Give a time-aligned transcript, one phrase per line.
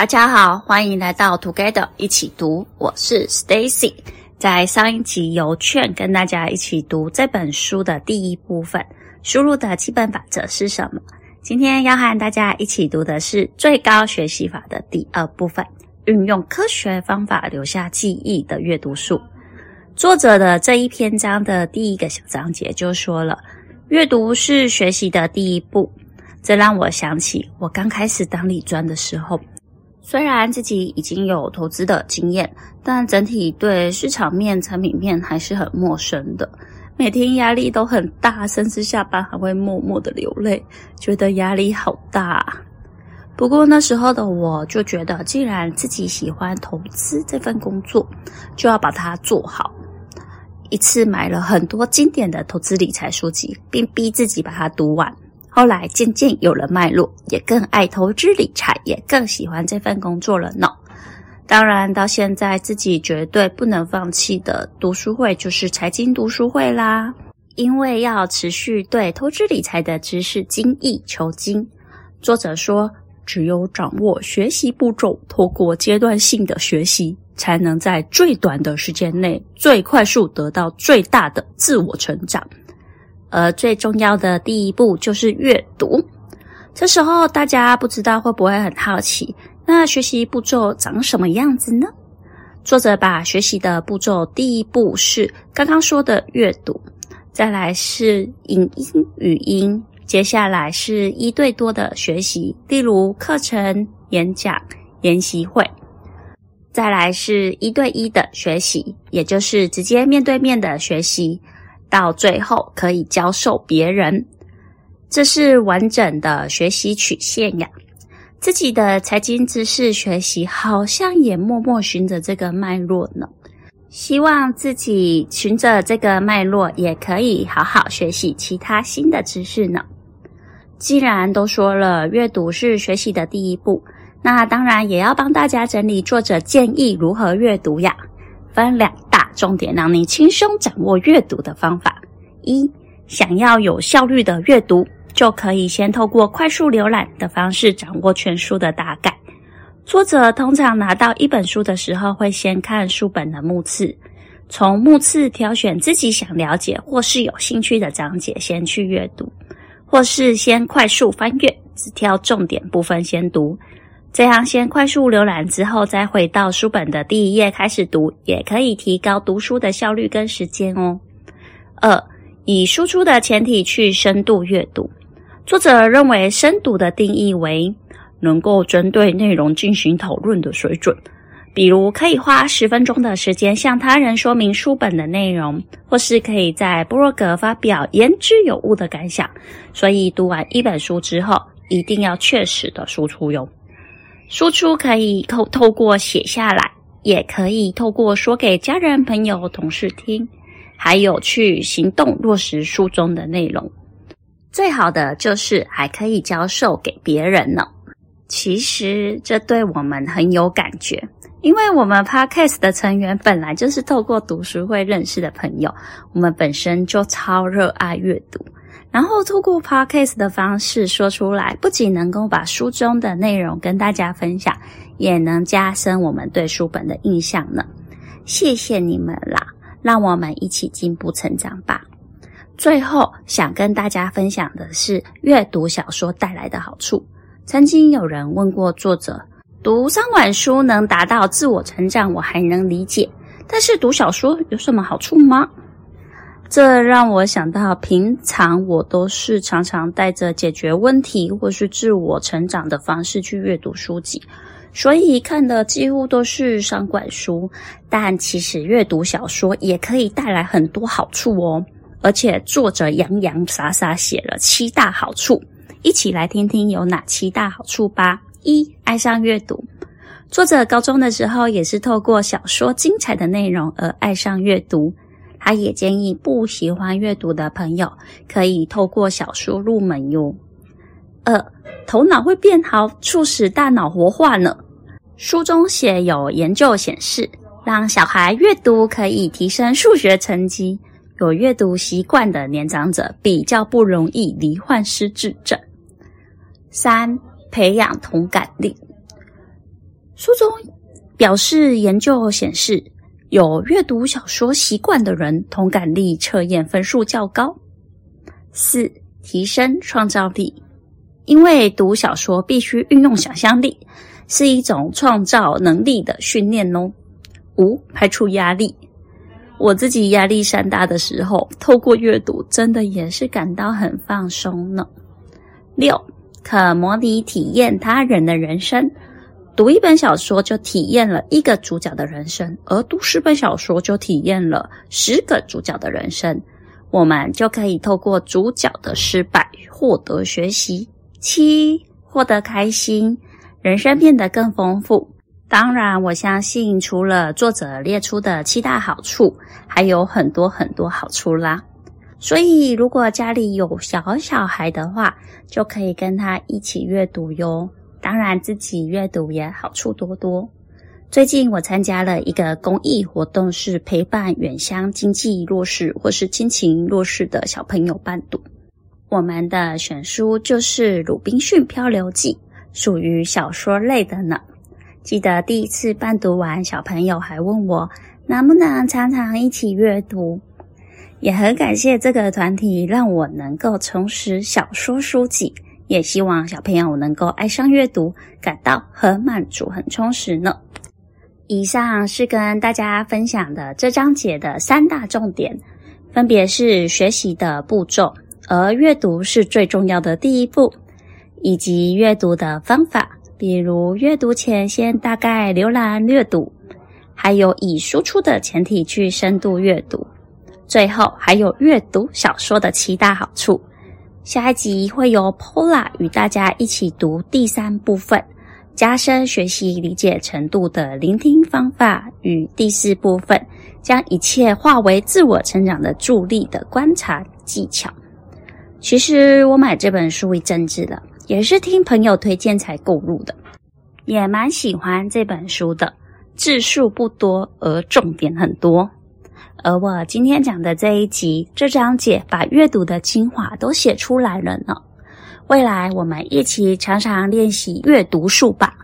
[0.00, 3.92] 大家好，欢迎来到 Together 一起读，我是 Stacy。
[4.38, 8.82] 在上一集由劝跟大家一起读这本书的第一部分，
[9.22, 11.02] 输入的基本法则是什么？
[11.42, 15.62] 今天要和大家一起读的是最高学习法的第二部分，
[16.06, 19.20] 运用科学方法留下记忆的阅读术。
[19.94, 23.38] 作者的这一篇章的第一个小章节就说了，
[23.88, 25.92] 阅读是学习的第一步。
[26.42, 29.38] 这让我想起我刚开始当理专的时候。
[30.02, 32.50] 虽然自己已经有投资的经验，
[32.82, 36.48] 但整体对市场面、产品面还是很陌生的。
[36.96, 40.62] 每天压力都很大，甚至下班还会默默的流泪，
[40.98, 42.44] 觉得压力好大。
[43.36, 48.06] 不过那时候的我就觉得，既然自己喜欢投资这份工作，
[48.54, 49.72] 就要把它做好。
[50.68, 55.10] 一次买了很多经典的投资理财书籍，并逼自己把它读完。
[55.50, 60.68] 后来渐渐有了脉络，也更爱投资理财，也更喜欢这份工作了呢。
[61.46, 67.12] 当然，到现在自己绝对不能放弃的读书会就是财经读书会啦。
[67.56, 71.68] 因为要持续对投资理财的知识精益求精。
[72.22, 72.88] 作者说，
[73.26, 82.48] 只有掌握学习步骤，透过阶段性的学习，才能在最短的时间内，最快速得到最大的自我成长。
[83.30, 86.02] 而最重要的第一步就是阅读。
[86.74, 89.34] 这时候大家不知道会不会很好奇，
[89.66, 91.86] 那学习步骤长什么样子呢？
[92.62, 96.78] 作者把学习的步骤，第一步是刚刚说的阅读，
[97.32, 104.60] 再来是影音语音，接下来是一对多的学习，例如课程、演讲、
[105.00, 105.68] 研习会，
[106.70, 111.40] 再来是一对一的学习，也就是直接面对面的学习。
[111.90, 114.24] 到最后可以教授别人，
[115.10, 117.68] 这是完整的学习曲线呀。
[118.38, 123.28] 自己的财经知识学习好像也默默循着这个脉络呢。
[123.90, 129.84] 希望自己循着这个脉络，也可以好好学习其他新的知识呢。
[130.78, 133.82] 既然都说了阅读是学习的第一步，
[134.22, 137.94] 那当然也要帮大家整理作者建议如何阅读呀。
[138.54, 138.90] 分两
[139.34, 142.00] 重点，让你轻松掌握阅读的方法。
[142.42, 142.70] 一，
[143.06, 149.14] 想要有效率的阅读，就可以先透过快速浏览的方式掌握全书的大概。
[149.84, 153.92] 作者通常拿到一本书的时候，会先看书本的目次，
[154.48, 159.30] 从目次挑选自己想了解或是有兴趣的章节先去阅读，
[159.84, 163.58] 或是先快速翻阅，只挑重点部分先读。
[164.12, 170.98] 这样先快速浏览之后，再回到书本的第一页开始读，也可以提高读书的效率跟时间哦。
[171.76, 172.02] 二，
[172.44, 174.90] 以输出的前提去深度阅读。
[175.46, 177.72] 作者认为，深读的定义为
[178.18, 180.94] 能够针对内容进行讨论的水准，
[181.54, 189.30] 比如可以花十分钟的时间向他人说明书本的内容，或是可以在部落格发表言之有物的感想。
[189.72, 193.48] 所以，读完一本书之后，一定要确实的输出哟。
[194.30, 196.70] 输出可以透透过写下来，
[197.02, 200.26] 也可以透过说给家人、朋友、同事听，
[200.76, 203.68] 还有去行动落实书中的内容。
[204.52, 207.66] 最好的就是还可以教授给别人呢。
[208.28, 211.02] 其实这对我们很有感觉，
[211.42, 215.74] 因为我们 Podcast 的成员本来就是透过读书会认识的朋友，
[216.12, 218.38] 我们本身就超热爱阅读。
[218.90, 224.56] 然后透过 podcast 的方式说出来，不仅能够把书中的内容跟大家分享，
[224.98, 227.64] 也能加深我们对书本的印象呢。
[228.24, 229.46] 谢谢你们啦，
[229.80, 231.82] 让我们一起进步成长吧。
[232.58, 237.04] 最后想跟大家分享的是阅读小说带来的好处。
[237.46, 239.20] 曾经有人问过作者，
[239.62, 243.08] 读三管书能达到自我成长，我还能理解，
[243.48, 245.48] 但是读小说有什么好处吗？
[246.50, 254.20] 这让我想到，平常我都是常常带着解决问题或是自我成长的方式去阅读书籍，
[254.72, 257.48] 所以看的几乎都是商管书。
[257.88, 261.64] 但其实阅读小说也可以带来很多好处哦，
[262.02, 265.40] 而且作者洋洋洒洒写了七大好处，
[265.82, 268.20] 一起来听听有哪七大好处吧。
[268.42, 269.64] 一、爱上阅读。
[270.28, 274.92] 作者高中的时候也是透过小说精彩的内容而爱上阅读。
[275.40, 277.90] 他也建议不喜欢阅读的朋友
[278.28, 280.32] 可以透过小说入门哟。
[281.24, 281.44] 二，
[281.86, 284.56] 头脑会变好，促使大脑活化呢。
[285.16, 287.28] 书中写有研究显示，
[287.64, 290.78] 让小孩阅读可以提升数学成绩。
[291.18, 295.58] 有阅读习惯的年长者比较不容易罹患失智症。
[296.70, 297.18] 三，
[297.50, 298.74] 培养同感力。
[300.14, 300.50] 书中
[301.18, 302.82] 表示，研究显示，
[303.30, 307.56] 有阅读小说习惯的人，同感力测验分数较高。
[308.50, 308.90] 四、
[309.22, 310.52] 提升创造力，
[311.26, 313.78] 因为读小说必须运用想象力，
[314.26, 316.90] 是一种创造能力的训练哦。
[317.56, 318.74] 五、排除压力。
[319.58, 324.84] 我自己压力山大的时候，透过阅读，真的也是感到很放松呢。
[325.76, 325.96] 六，
[326.42, 328.90] 可模拟体验他人的人生。
[329.60, 336.40] 读一本小说就体验了一个主角的人生，而读十本小说就体验了十个主角的人生。
[336.90, 340.88] 我们就可以透过主角的失败获得学习。
[341.18, 343.18] 七，获得开心，
[343.60, 345.06] 人生变得更丰富。
[345.46, 349.36] 当然，我相信除了作者列出的七大好处，
[349.66, 351.62] 还有很多很多好处啦。
[352.18, 355.14] 所以，如果家里有小小孩的话，
[355.46, 357.68] 就可以跟他一起阅读哟。
[358.00, 360.48] 当然，自己阅读也好处多多。
[361.10, 368.40] 最近我参加了一个公益活动，是陪伴远乡经济弱势或是亲情弱势的小朋友伴读。
[369.08, 372.32] 我们的选书就是《鲁滨逊漂流记》，
[372.72, 374.40] 属于小说类的呢。
[375.02, 377.90] 记得第一次伴读完，小朋友还问我
[378.26, 380.40] 能不能常常一起阅读。
[381.18, 385.52] 也很感谢这个团体，让我能够重拾小说书籍。
[385.90, 390.56] 也希望小朋友能够爱上阅读，感到很满足、很充实呢。
[391.48, 395.58] 以上是跟大家分享的这章节的三大重点，
[396.12, 398.14] 分别是学习的步骤，
[398.46, 400.72] 而阅读是最重要的第一步，
[401.42, 403.10] 以及阅读的方法。
[403.36, 406.52] 比如阅读前先大概浏览略读，
[407.16, 410.06] 还有以输出的前提去深度阅读，
[410.68, 413.60] 最后还有阅读小说的七大好处。
[414.22, 418.22] 下一集会由 Paula 与大家一起读第三部分，
[418.74, 423.40] 加深学习理解程度的聆听方法，与第四部分
[423.82, 427.90] 将一切化为自我成长的助力的观察技巧。
[428.78, 431.02] 其实我买这本书一阵子了。
[431.26, 433.32] 也是听朋友推荐才购入的，
[434.04, 435.94] 也蛮喜欢这本书的，
[436.34, 438.90] 字数不多而重点很多。
[439.62, 444.74] 而我今天讲的这一集这章节，把阅读的精华都写出来了呢。
[445.48, 448.74] 未来我们一起常常练习阅读术吧。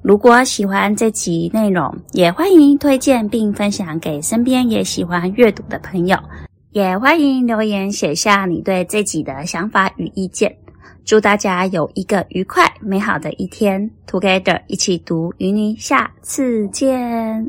[0.00, 6.16] 如果喜欢这集内容，也欢迎推荐并分享给身边也喜欢阅读的朋友。
[6.70, 10.54] 也欢迎留言写下你对这集的想法与意见。
[11.04, 17.46] 祝大家有一个愉快美好的一天，Together 一起读，与你下次见。